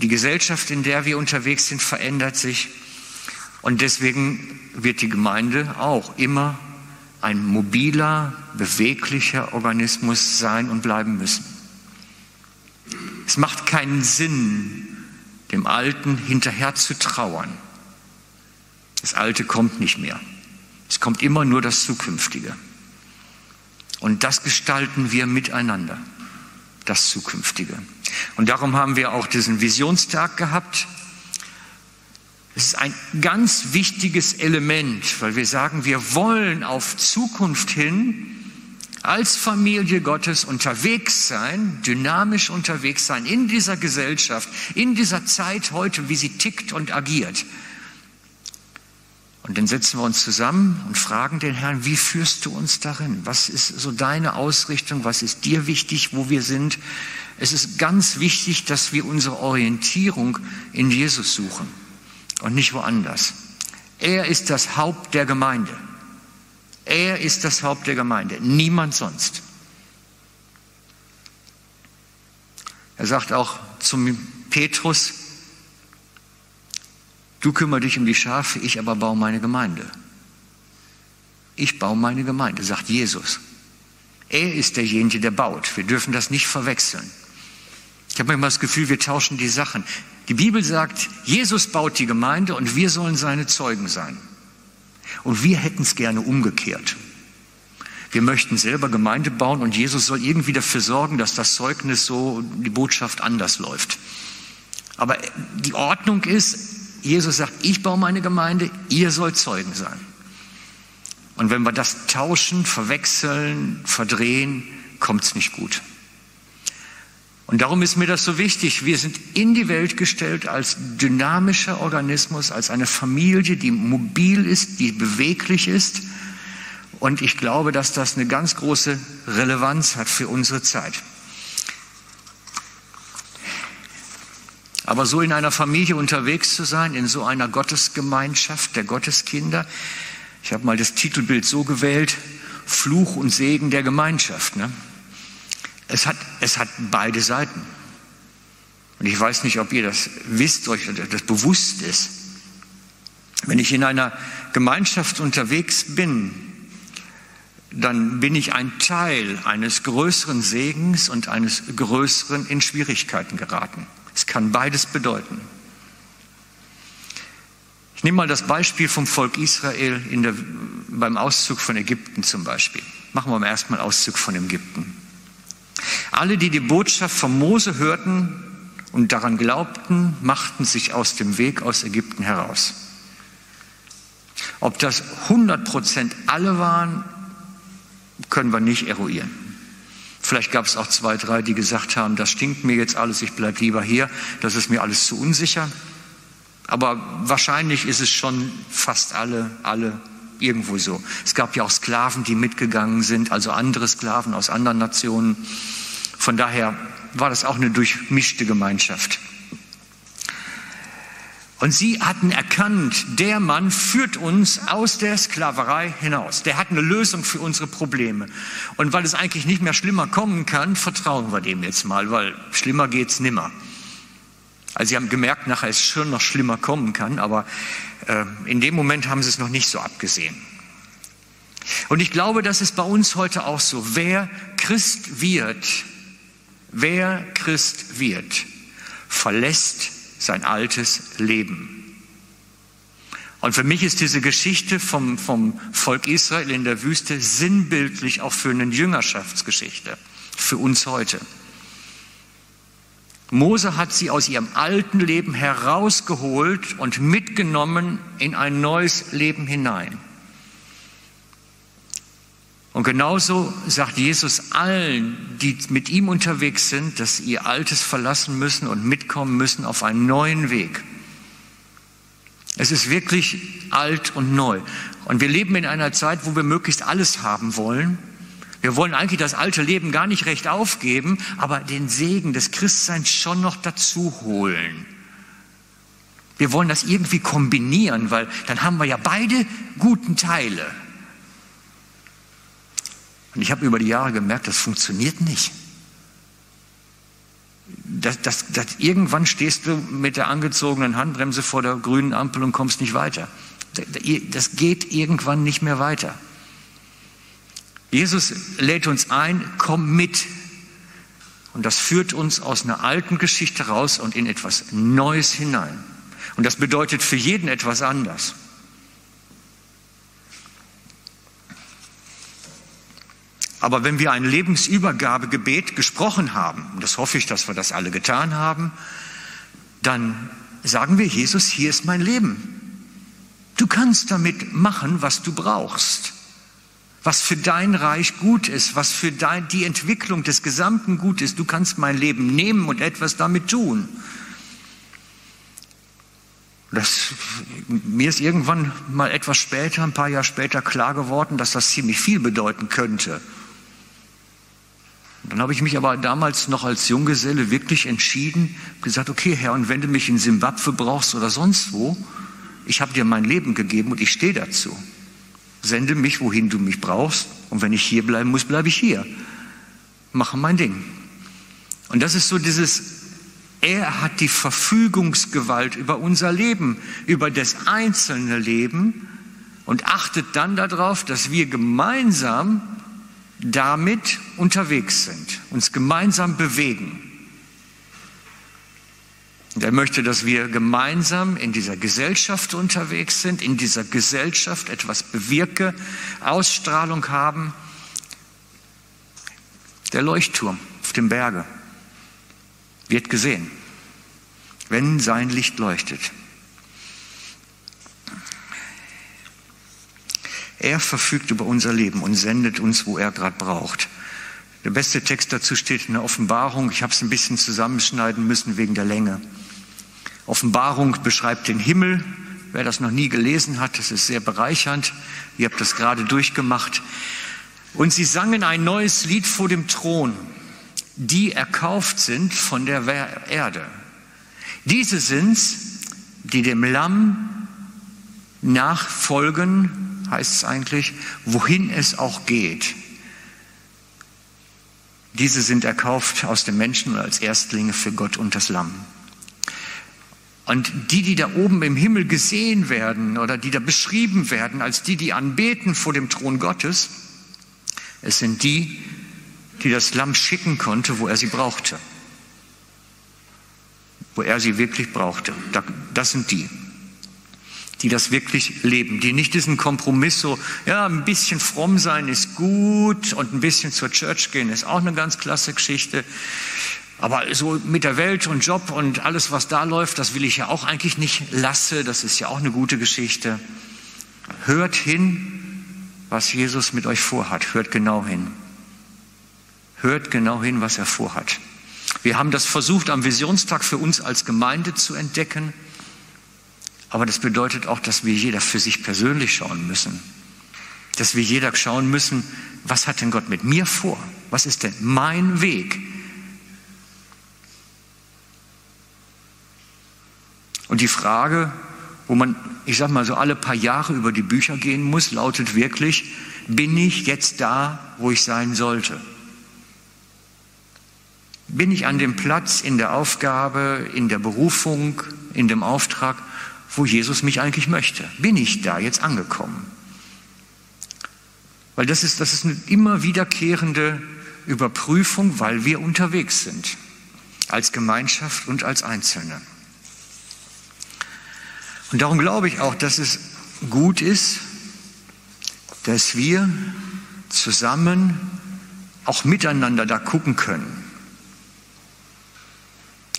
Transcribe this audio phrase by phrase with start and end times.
[0.00, 2.68] die Gesellschaft, in der wir unterwegs sind, verändert sich.
[3.68, 6.58] Und deswegen wird die Gemeinde auch immer
[7.20, 11.44] ein mobiler, beweglicher Organismus sein und bleiben müssen.
[13.26, 14.88] Es macht keinen Sinn,
[15.52, 17.50] dem Alten hinterher zu trauern.
[19.02, 20.18] Das Alte kommt nicht mehr.
[20.88, 22.56] Es kommt immer nur das Zukünftige.
[24.00, 25.98] Und das gestalten wir miteinander,
[26.86, 27.78] das Zukünftige.
[28.36, 30.86] Und darum haben wir auch diesen Visionstag gehabt.
[32.58, 38.34] Es ist ein ganz wichtiges Element, weil wir sagen, wir wollen auf Zukunft hin
[39.04, 46.08] als Familie Gottes unterwegs sein, dynamisch unterwegs sein in dieser Gesellschaft, in dieser Zeit heute,
[46.08, 47.44] wie sie tickt und agiert.
[49.44, 53.20] Und dann setzen wir uns zusammen und fragen den Herrn, wie führst du uns darin?
[53.22, 55.04] Was ist so deine Ausrichtung?
[55.04, 56.80] Was ist dir wichtig, wo wir sind?
[57.38, 60.40] Es ist ganz wichtig, dass wir unsere Orientierung
[60.72, 61.68] in Jesus suchen
[62.40, 63.34] und nicht woanders.
[63.98, 65.76] Er ist das Haupt der Gemeinde.
[66.84, 69.42] Er ist das Haupt der Gemeinde, niemand sonst.
[72.96, 74.16] Er sagt auch zum
[74.50, 75.12] Petrus,
[77.40, 79.88] Du kümmer dich um die Schafe, ich aber baue meine Gemeinde.
[81.56, 83.40] Ich baue meine Gemeinde, sagt Jesus.
[84.28, 85.76] Er ist derjenige, der baut.
[85.76, 87.08] Wir dürfen das nicht verwechseln.
[88.18, 89.84] Ich habe manchmal das Gefühl, wir tauschen die Sachen.
[90.26, 94.18] Die Bibel sagt, Jesus baut die Gemeinde und wir sollen seine Zeugen sein.
[95.22, 96.96] Und wir hätten es gerne umgekehrt.
[98.10, 102.42] Wir möchten selber Gemeinde bauen und Jesus soll irgendwie dafür sorgen, dass das Zeugnis so,
[102.42, 103.98] die Botschaft anders läuft.
[104.96, 105.16] Aber
[105.54, 106.58] die Ordnung ist,
[107.02, 110.00] Jesus sagt, ich baue meine Gemeinde, ihr sollt Zeugen sein.
[111.36, 114.64] Und wenn wir das tauschen, verwechseln, verdrehen,
[114.98, 115.82] kommt es nicht gut.
[117.48, 118.84] Und darum ist mir das so wichtig.
[118.84, 124.80] Wir sind in die Welt gestellt als dynamischer Organismus, als eine Familie, die mobil ist,
[124.80, 126.02] die beweglich ist.
[127.00, 130.92] Und ich glaube, dass das eine ganz große Relevanz hat für unsere Zeit.
[134.84, 139.66] Aber so in einer Familie unterwegs zu sein, in so einer Gottesgemeinschaft der Gotteskinder,
[140.42, 142.14] ich habe mal das Titelbild so gewählt,
[142.66, 144.56] Fluch und Segen der Gemeinschaft.
[144.56, 144.70] Ne?
[145.88, 147.62] Es, hat, es hat beide Seiten.
[148.98, 152.10] Und ich weiß nicht, ob ihr das wisst, euch das bewusst ist.
[153.46, 154.12] Wenn ich in einer
[154.52, 156.34] Gemeinschaft unterwegs bin,
[157.70, 163.86] dann bin ich ein Teil eines größeren Segens und eines größeren in Schwierigkeiten geraten.
[164.14, 165.40] Es kann beides bedeuten.
[167.94, 170.34] Ich nehme mal das Beispiel vom Volk Israel der,
[170.88, 172.82] beim Auszug von Ägypten zum Beispiel.
[173.12, 174.96] Machen wir mal erstmal Auszug von Ägypten.
[176.10, 178.44] Alle, die die Botschaft von Mose hörten
[178.92, 182.74] und daran glaubten, machten sich aus dem Weg aus Ägypten heraus.
[184.60, 187.04] Ob das 100 Prozent alle waren,
[188.30, 189.30] können wir nicht eruieren.
[190.20, 193.32] Vielleicht gab es auch zwei, drei, die gesagt haben, das stinkt mir jetzt alles, ich
[193.32, 195.70] bleibe lieber hier, das ist mir alles zu unsicher.
[196.66, 199.98] Aber wahrscheinlich ist es schon fast alle, alle
[200.40, 201.02] irgendwo so.
[201.24, 205.36] Es gab ja auch Sklaven, die mitgegangen sind, also andere Sklaven aus anderen Nationen.
[206.18, 206.76] Von daher
[207.14, 209.18] war das auch eine durchmischte Gemeinschaft.
[211.60, 216.44] Und sie hatten erkannt, der Mann führt uns aus der Sklaverei hinaus.
[216.44, 218.26] Der hat eine Lösung für unsere Probleme.
[218.76, 222.36] Und weil es eigentlich nicht mehr schlimmer kommen kann, vertrauen wir dem jetzt mal, weil
[222.52, 223.50] schlimmer geht's nimmer.
[224.78, 227.44] Also sie haben gemerkt, nachher es schon noch schlimmer kommen kann, aber
[228.06, 230.36] äh, in dem Moment haben sie es noch nicht so abgesehen.
[231.88, 233.96] Und ich glaube, das ist bei uns heute auch so.
[233.96, 235.66] Wer Christ wird,
[236.70, 238.46] wer Christ wird,
[239.08, 241.74] verlässt sein altes Leben.
[243.40, 248.32] Und für mich ist diese Geschichte vom, vom Volk Israel in der Wüste sinnbildlich auch
[248.32, 249.98] für eine Jüngerschaftsgeschichte,
[250.36, 251.18] für uns heute.
[253.30, 259.98] Mose hat sie aus ihrem alten Leben herausgeholt und mitgenommen in ein neues Leben hinein.
[262.72, 268.38] Und genauso sagt Jesus allen, die mit ihm unterwegs sind, dass sie ihr Altes verlassen
[268.38, 270.84] müssen und mitkommen müssen auf einen neuen Weg.
[272.56, 273.38] Es ist wirklich
[273.70, 274.60] alt und neu.
[275.04, 277.98] Und wir leben in einer Zeit, wo wir möglichst alles haben wollen.
[278.60, 283.10] Wir wollen eigentlich das alte Leben gar nicht recht aufgeben, aber den Segen des Christseins
[283.10, 284.86] schon noch dazu holen.
[286.38, 289.46] Wir wollen das irgendwie kombinieren, weil dann haben wir ja beide
[289.78, 290.66] guten Teile.
[293.34, 295.52] Und ich habe über die Jahre gemerkt, das funktioniert nicht.
[297.84, 302.52] Das, das, das, irgendwann stehst du mit der angezogenen Handbremse vor der grünen Ampel und
[302.52, 303.28] kommst nicht weiter.
[304.30, 306.14] Das geht irgendwann nicht mehr weiter.
[307.90, 310.26] Jesus lädt uns ein, komm mit.
[311.54, 315.82] Und das führt uns aus einer alten Geschichte raus und in etwas Neues hinein.
[316.36, 318.34] Und das bedeutet für jeden etwas anders.
[323.60, 327.90] Aber wenn wir ein Lebensübergabegebet gesprochen haben, und das hoffe ich, dass wir das alle
[327.90, 328.70] getan haben,
[329.82, 330.30] dann
[330.62, 332.86] sagen wir, Jesus, hier ist mein Leben.
[333.56, 336.12] Du kannst damit machen, was du brauchst,
[337.08, 341.38] was für dein Reich gut ist, was für dein, die Entwicklung des Gesamten gut ist.
[341.38, 343.88] Du kannst mein Leben nehmen und etwas damit tun.
[346.70, 347.14] Das,
[347.66, 351.98] mir ist irgendwann mal etwas später, ein paar Jahre später klar geworden, dass das ziemlich
[351.98, 353.22] viel bedeuten könnte.
[355.22, 359.70] Dann habe ich mich aber damals noch als Junggeselle wirklich entschieden, gesagt, okay Herr, und
[359.70, 361.96] wenn du mich in Simbabwe brauchst oder sonst wo,
[362.66, 364.76] ich habe dir mein Leben gegeben und ich stehe dazu.
[365.62, 367.28] Sende mich, wohin du mich brauchst.
[367.50, 369.06] Und wenn ich hier bleiben muss, bleibe ich hier.
[370.12, 370.84] Mache mein Ding.
[371.88, 372.82] Und das ist so dieses,
[373.60, 379.08] er hat die Verfügungsgewalt über unser Leben, über das einzelne Leben
[379.64, 382.62] und achtet dann darauf, dass wir gemeinsam
[383.40, 387.07] damit unterwegs sind, uns gemeinsam bewegen.
[389.58, 395.02] Und er möchte, dass wir gemeinsam in dieser Gesellschaft unterwegs sind, in dieser Gesellschaft etwas
[395.02, 395.74] bewirke,
[396.20, 397.52] Ausstrahlung haben.
[399.92, 401.44] Der Leuchtturm auf dem Berge
[402.86, 403.50] wird gesehen,
[404.68, 406.12] wenn sein Licht leuchtet.
[410.60, 413.88] Er verfügt über unser Leben und sendet uns, wo er gerade braucht.
[414.62, 416.70] Der beste Text dazu steht in der Offenbarung.
[416.70, 419.20] Ich habe es ein bisschen zusammenschneiden müssen wegen der Länge.
[420.28, 422.04] Offenbarung beschreibt den Himmel,
[422.52, 424.92] Wer das noch nie gelesen hat, das ist sehr bereichernd.
[425.36, 426.82] Ihr habt das gerade durchgemacht.
[427.74, 430.16] Und sie sangen ein neues Lied vor dem Thron,
[430.96, 432.86] die erkauft sind von der
[433.28, 433.66] Erde.
[434.64, 435.56] Diese sind's,
[436.24, 437.48] die dem Lamm
[438.40, 440.94] nachfolgen, heißt es eigentlich,
[441.26, 442.74] wohin es auch geht.
[445.12, 448.72] Diese sind erkauft aus dem Menschen als Erstlinge für Gott und das Lamm.
[450.48, 454.82] Und die, die da oben im Himmel gesehen werden oder die da beschrieben werden als
[454.82, 456.88] die, die anbeten vor dem Thron Gottes,
[458.00, 458.82] es sind die,
[459.62, 461.78] die das Lamm schicken konnte, wo er sie brauchte.
[464.14, 465.34] Wo er sie wirklich brauchte.
[465.92, 466.48] Das sind die,
[467.82, 472.36] die das wirklich leben, die nicht diesen Kompromiss so, ja, ein bisschen fromm sein ist
[472.36, 476.06] gut und ein bisschen zur Church gehen ist auch eine ganz klasse Geschichte.
[477.00, 480.38] Aber so mit der Welt und Job und alles, was da läuft, das will ich
[480.38, 481.84] ja auch eigentlich nicht lasse.
[481.84, 483.38] Das ist ja auch eine gute Geschichte.
[484.46, 487.54] Hört hin, was Jesus mit euch vorhat.
[487.54, 488.26] Hört genau hin.
[489.76, 491.38] Hört genau hin, was er vorhat.
[492.02, 495.52] Wir haben das versucht, am Visionstag für uns als Gemeinde zu entdecken.
[496.90, 500.00] Aber das bedeutet auch, dass wir jeder für sich persönlich schauen müssen.
[500.96, 502.24] Dass wir jeder schauen müssen,
[502.64, 503.98] was hat denn Gott mit mir vor?
[504.30, 505.78] Was ist denn mein Weg?
[510.78, 511.52] Und die Frage,
[512.06, 515.56] wo man, ich sag mal so alle paar Jahre über die Bücher gehen muss, lautet
[515.56, 516.04] wirklich,
[516.46, 519.00] bin ich jetzt da, wo ich sein sollte?
[521.48, 525.02] Bin ich an dem Platz in der Aufgabe, in der Berufung,
[525.34, 526.16] in dem Auftrag,
[526.76, 528.04] wo Jesus mich eigentlich möchte?
[528.18, 529.66] Bin ich da jetzt angekommen?
[531.74, 534.00] Weil das ist, das ist eine immer wiederkehrende
[534.46, 536.76] Überprüfung, weil wir unterwegs sind,
[537.48, 539.40] als Gemeinschaft und als Einzelne.
[541.92, 543.18] Und darum glaube ich auch, dass es
[543.70, 544.40] gut ist,
[545.84, 546.48] dass wir
[547.28, 548.18] zusammen
[549.04, 550.84] auch miteinander da gucken können.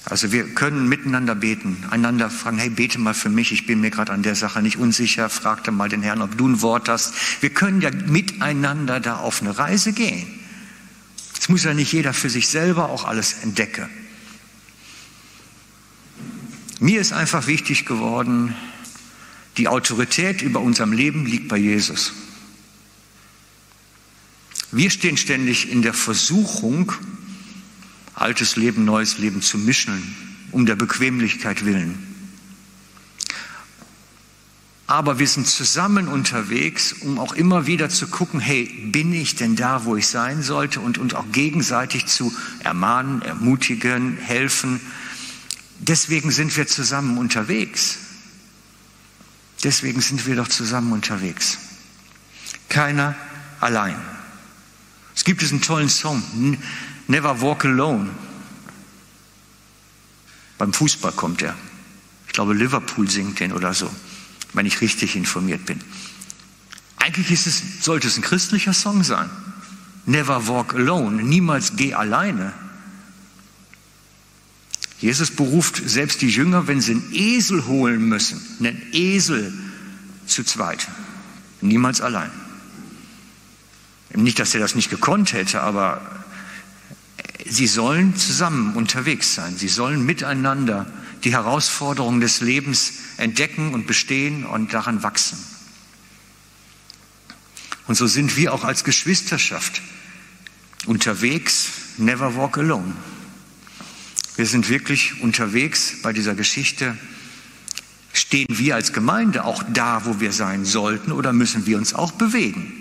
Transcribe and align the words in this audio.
Also 0.06 0.32
wir 0.32 0.56
können 0.56 0.88
miteinander 0.88 1.36
beten, 1.36 1.84
einander 1.92 2.30
fragen, 2.30 2.58
hey, 2.58 2.70
bete 2.70 3.00
mal 3.00 3.14
für 3.14 3.30
mich, 3.30 3.52
ich 3.52 3.68
bin 3.68 3.80
mir 3.82 3.92
gerade 3.92 4.12
an 4.12 4.24
der 4.24 4.36
Sache 4.36 4.62
nicht 4.62 4.78
unsicher, 4.78 5.30
fragte 5.30 5.72
mal 5.72 5.90
den 5.90 6.02
Herrn, 6.02 6.22
ob 6.22 6.38
du 6.38 6.48
ein 6.48 6.62
Wort 6.62 6.90
hast. 6.90 7.14
Wir 7.42 7.52
können 7.52 7.82
ja 7.82 7.92
miteinander 7.92 9.00
da 9.00 9.18
auf 9.18 9.42
eine 9.42 9.58
Reise 9.58 9.94
gehen. 9.94 10.28
Es 11.40 11.50
muss 11.50 11.64
ja 11.64 11.74
nicht 11.74 11.92
jeder 11.92 12.14
für 12.14 12.30
sich 12.30 12.48
selber 12.48 12.90
auch 12.90 13.06
alles 13.06 13.44
entdecken. 13.44 13.88
Mir 16.80 17.02
ist 17.02 17.12
einfach 17.12 17.48
wichtig 17.48 17.86
geworden, 17.86 18.56
die 19.58 19.68
Autorität 19.68 20.42
über 20.42 20.62
unserem 20.62 20.94
Leben 20.94 21.26
liegt 21.26 21.50
bei 21.50 21.58
Jesus. 21.58 22.14
Wir 24.72 24.90
stehen 24.90 25.18
ständig 25.18 25.70
in 25.70 25.82
der 25.82 25.94
Versuchung, 25.94 26.94
altes 28.14 28.56
Leben, 28.56 28.86
neues 28.86 29.18
Leben 29.18 29.42
zu 29.42 29.58
mischen, 29.58 30.16
um 30.52 30.66
der 30.66 30.76
Bequemlichkeit 30.76 31.66
willen. 31.66 32.06
Aber 34.88 35.20
wir 35.20 35.28
sind 35.28 35.48
zusammen 35.48 36.08
unterwegs, 36.08 36.94
um 36.94 37.20
auch 37.20 37.34
immer 37.34 37.68
wieder 37.68 37.90
zu 37.90 38.08
gucken, 38.08 38.40
hey, 38.40 38.66
bin 38.92 39.14
ich 39.14 39.36
denn 39.36 39.56
da, 39.56 39.86
wo 39.86 39.96
ich 39.96 40.08
sein 40.08 40.42
sollte 40.42 40.80
und, 40.80 40.98
und 40.98 41.14
auch 41.14 41.32
gegenseitig 41.32 42.06
zu 42.06 42.34
ermahnen, 42.64 43.22
ermutigen, 43.22 44.18
helfen, 44.18 44.80
Deswegen 45.80 46.32
sind 46.32 46.56
wir 46.56 46.68
zusammen 46.68 47.18
unterwegs. 47.18 47.98
Deswegen 49.64 50.02
sind 50.02 50.26
wir 50.28 50.36
doch 50.36 50.48
zusammen 50.48 50.92
unterwegs. 50.92 51.58
Keiner 52.70 53.16
allein. 53.60 54.00
Es 55.16 55.24
gibt 55.24 55.42
diesen 55.42 55.62
tollen 55.62 55.90
Song, 55.90 56.24
Never 57.08 57.42
Walk 57.42 57.66
Alone. 57.66 58.10
Beim 60.58 60.74
Fußball 60.74 61.14
kommt 61.14 61.42
er. 61.42 61.56
Ich 62.28 62.34
glaube, 62.34 62.54
Liverpool 62.54 63.10
singt 63.10 63.40
den 63.40 63.54
oder 63.54 63.74
so, 63.74 63.90
wenn 64.54 64.66
ich 64.66 64.82
richtig 64.82 65.16
informiert 65.16 65.66
bin. 65.66 65.82
Eigentlich 66.98 67.32
es, 67.32 67.84
sollte 67.84 68.08
es 68.08 68.18
ein 68.18 68.22
christlicher 68.22 68.74
Song 68.74 69.04
sein. 69.04 69.30
Never 70.06 70.48
walk 70.48 70.76
alone. 70.76 71.24
Niemals 71.24 71.76
geh 71.76 71.94
alleine. 71.94 72.54
Jesus 75.00 75.32
beruft 75.32 75.82
selbst 75.90 76.22
die 76.22 76.30
Jünger, 76.30 76.68
wenn 76.68 76.82
sie 76.82 76.92
einen 76.94 77.10
Esel 77.14 77.66
holen 77.66 78.08
müssen, 78.10 78.42
einen 78.60 78.82
Esel 78.92 79.54
zu 80.26 80.44
zweit, 80.44 80.88
niemals 81.62 82.02
allein. 82.02 82.32
Nicht, 84.14 84.40
dass 84.40 84.54
er 84.54 84.60
das 84.60 84.76
nicht 84.76 84.90
gekonnt 84.90 85.34
hätte, 85.34 85.62
aber 85.62 86.02
sie 87.46 87.68
sollen 87.68 88.16
zusammen 88.18 88.76
unterwegs 88.76 89.36
sein. 89.36 89.56
Sie 89.56 89.68
sollen 89.70 90.06
miteinander 90.06 90.88
die 91.24 91.32
Herausforderungen 91.32 92.20
des 92.20 92.42
Lebens 92.42 92.94
entdecken 93.18 93.74
und 93.74 93.88
bestehen 93.88 94.46
und 94.46 94.74
daran 94.74 95.04
wachsen. 95.04 95.38
Und 97.88 97.96
so 97.96 98.08
sind 98.08 98.36
wir 98.38 98.54
auch 98.54 98.64
als 98.64 98.84
Geschwisterschaft 98.84 99.82
unterwegs, 100.86 101.70
never 101.98 102.36
walk 102.36 102.58
alone. 102.58 102.94
Wir 104.40 104.46
sind 104.46 104.70
wirklich 104.70 105.22
unterwegs 105.22 105.96
bei 106.02 106.14
dieser 106.14 106.34
Geschichte. 106.34 106.98
Stehen 108.14 108.48
wir 108.48 108.76
als 108.76 108.94
Gemeinde 108.94 109.44
auch 109.44 109.62
da, 109.74 110.06
wo 110.06 110.22
wir 110.22 110.32
sein 110.32 110.64
sollten, 110.64 111.12
oder 111.12 111.34
müssen 111.34 111.66
wir 111.66 111.78
uns 111.78 111.94
auch 111.94 112.14
bewegen? 112.14 112.72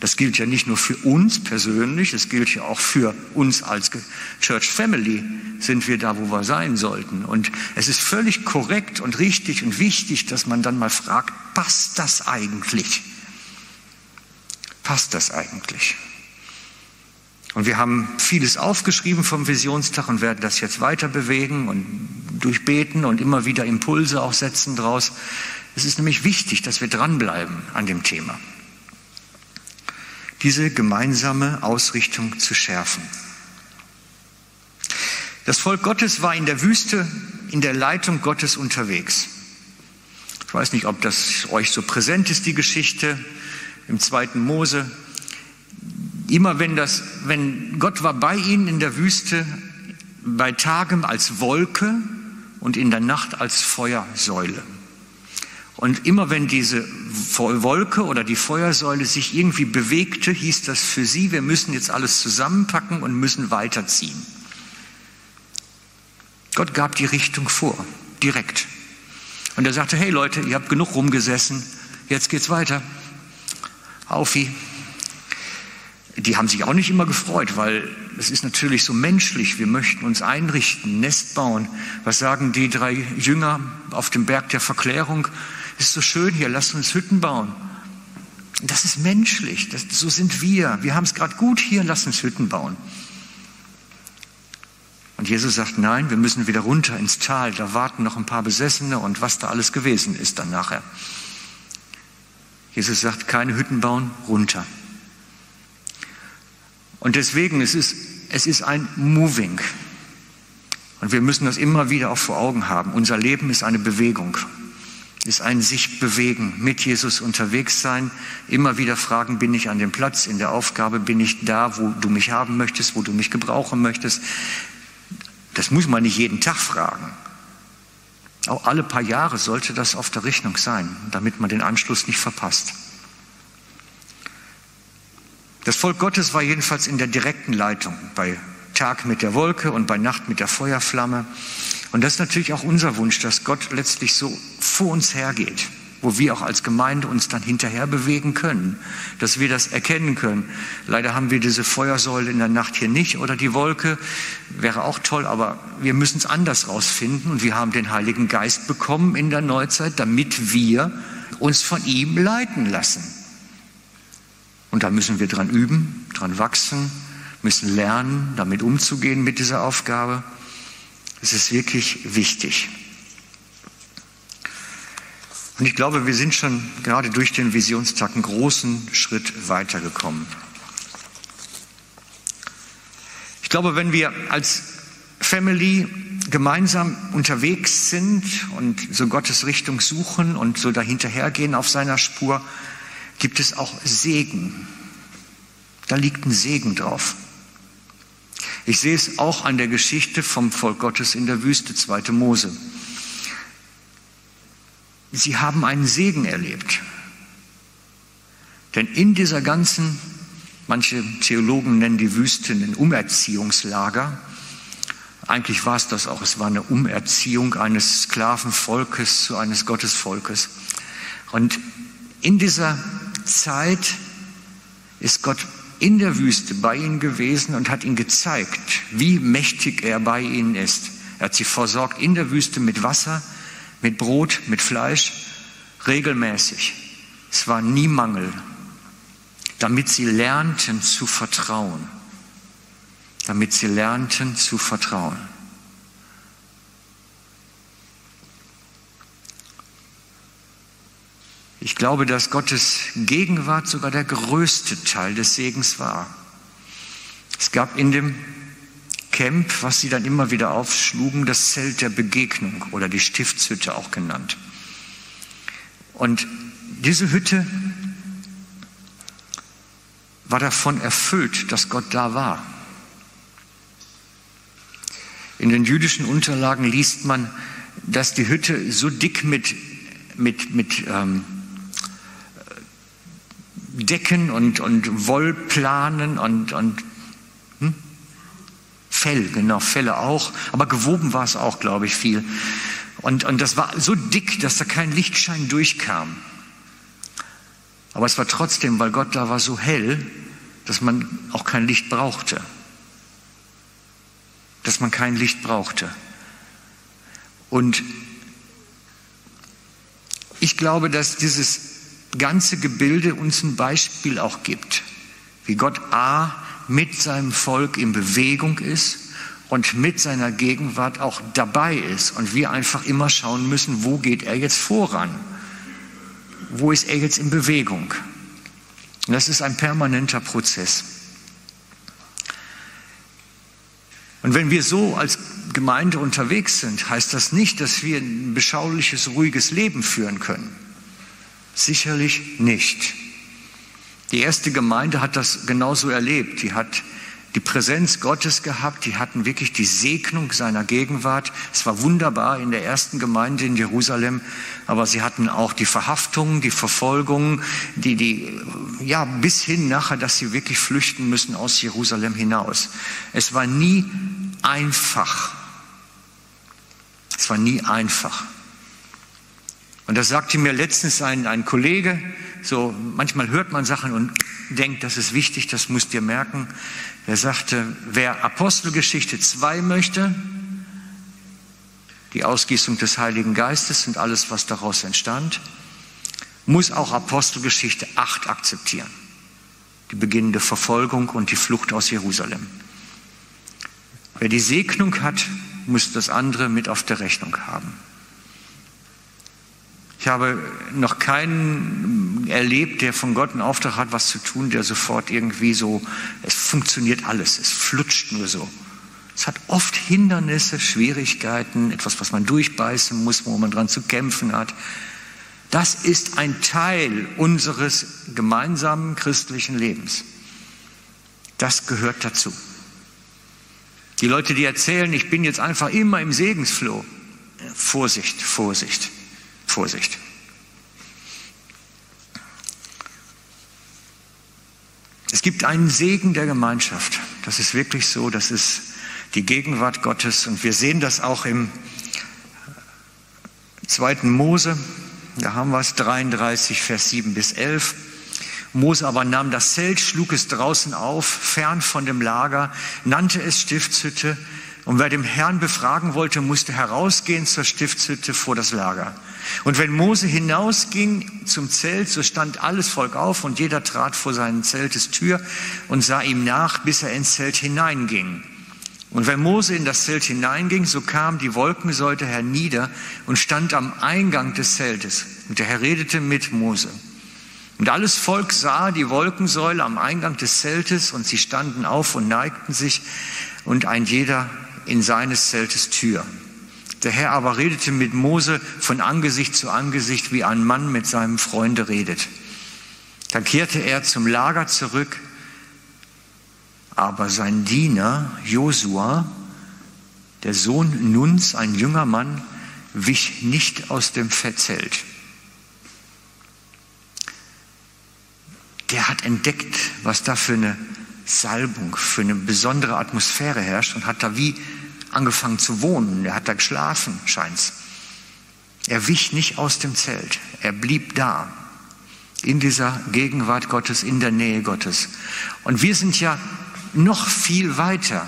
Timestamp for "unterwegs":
38.58-39.28, 117.20-117.80, 187.14-187.88, 336.00-336.60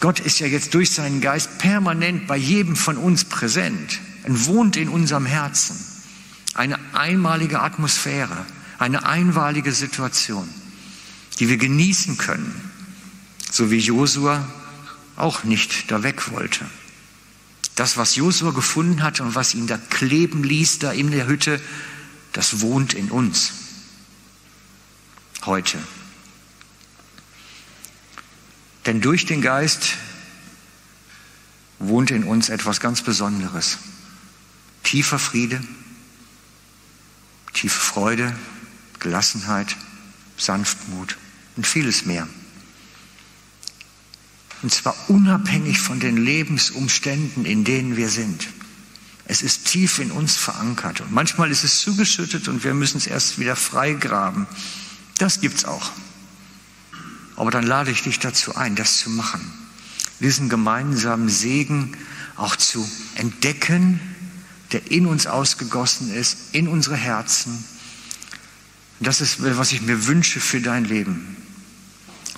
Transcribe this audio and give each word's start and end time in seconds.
Gott 0.00 0.20
ist 0.20 0.38
ja 0.38 0.46
jetzt 0.46 0.74
durch 0.74 0.92
seinen 0.92 1.20
Geist 1.20 1.58
permanent 1.58 2.28
bei 2.28 2.36
jedem 2.36 2.76
von 2.76 2.96
uns 2.96 3.24
präsent 3.24 3.98
und 4.24 4.46
wohnt 4.46 4.76
in 4.76 4.88
unserem 4.88 5.26
Herzen. 5.26 5.76
Eine 6.54 6.78
einmalige 6.92 7.60
Atmosphäre, 7.60 8.46
eine 8.78 9.06
einmalige 9.06 9.72
Situation, 9.72 10.48
die 11.38 11.48
wir 11.48 11.56
genießen 11.56 12.18
können, 12.18 12.70
so 13.50 13.70
wie 13.70 13.78
Josua 13.78 14.48
auch 15.16 15.44
nicht 15.44 15.90
da 15.90 16.02
weg 16.02 16.30
wollte. 16.32 16.68
Das, 17.74 17.96
was 17.96 18.16
Josua 18.16 18.50
gefunden 18.50 19.02
hat 19.02 19.20
und 19.20 19.34
was 19.34 19.54
ihn 19.54 19.68
da 19.68 19.78
kleben 19.78 20.42
ließ, 20.42 20.80
da 20.80 20.92
in 20.92 21.10
der 21.10 21.28
Hütte, 21.28 21.60
das 22.32 22.60
wohnt 22.60 22.94
in 22.94 23.10
uns. 23.10 23.52
Heute. 25.44 25.78
Denn 28.86 29.00
durch 29.00 29.26
den 29.26 29.42
Geist 29.42 29.96
wohnt 31.78 32.10
in 32.10 32.24
uns 32.24 32.48
etwas 32.48 32.80
ganz 32.80 33.02
Besonderes. 33.02 33.78
Tiefer 34.82 35.18
Friede, 35.18 35.60
tiefe 37.52 37.78
Freude, 37.78 38.36
Gelassenheit, 38.98 39.76
Sanftmut 40.36 41.16
und 41.58 41.66
vieles 41.66 42.06
mehr. 42.06 42.28
Und 44.62 44.72
zwar 44.72 44.94
unabhängig 45.08 45.80
von 45.80 45.98
den 45.98 46.16
Lebensumständen, 46.16 47.44
in 47.44 47.64
denen 47.64 47.96
wir 47.96 48.08
sind. 48.08 48.46
Es 49.24 49.42
ist 49.42 49.66
tief 49.66 49.98
in 49.98 50.12
uns 50.12 50.36
verankert. 50.36 51.00
Und 51.00 51.12
manchmal 51.12 51.50
ist 51.50 51.64
es 51.64 51.80
zugeschüttet 51.80 52.46
und 52.46 52.62
wir 52.62 52.74
müssen 52.74 52.98
es 52.98 53.08
erst 53.08 53.40
wieder 53.40 53.56
freigraben. 53.56 54.46
Das 55.18 55.40
gibt's 55.40 55.64
auch. 55.64 55.90
Aber 57.34 57.50
dann 57.50 57.66
lade 57.66 57.90
ich 57.90 58.02
dich 58.02 58.20
dazu 58.20 58.54
ein, 58.54 58.76
das 58.76 58.98
zu 58.98 59.10
machen. 59.10 59.40
Diesen 60.20 60.48
gemeinsamen 60.48 61.28
Segen 61.28 61.96
auch 62.36 62.54
zu 62.54 62.88
entdecken, 63.16 63.98
der 64.70 64.92
in 64.92 65.06
uns 65.06 65.26
ausgegossen 65.26 66.14
ist, 66.14 66.54
in 66.54 66.68
unsere 66.68 66.96
Herzen. 66.96 67.64
Das 69.00 69.20
ist, 69.20 69.42
was 69.42 69.72
ich 69.72 69.82
mir 69.82 70.06
wünsche 70.06 70.38
für 70.38 70.60
dein 70.60 70.84
Leben 70.84 71.36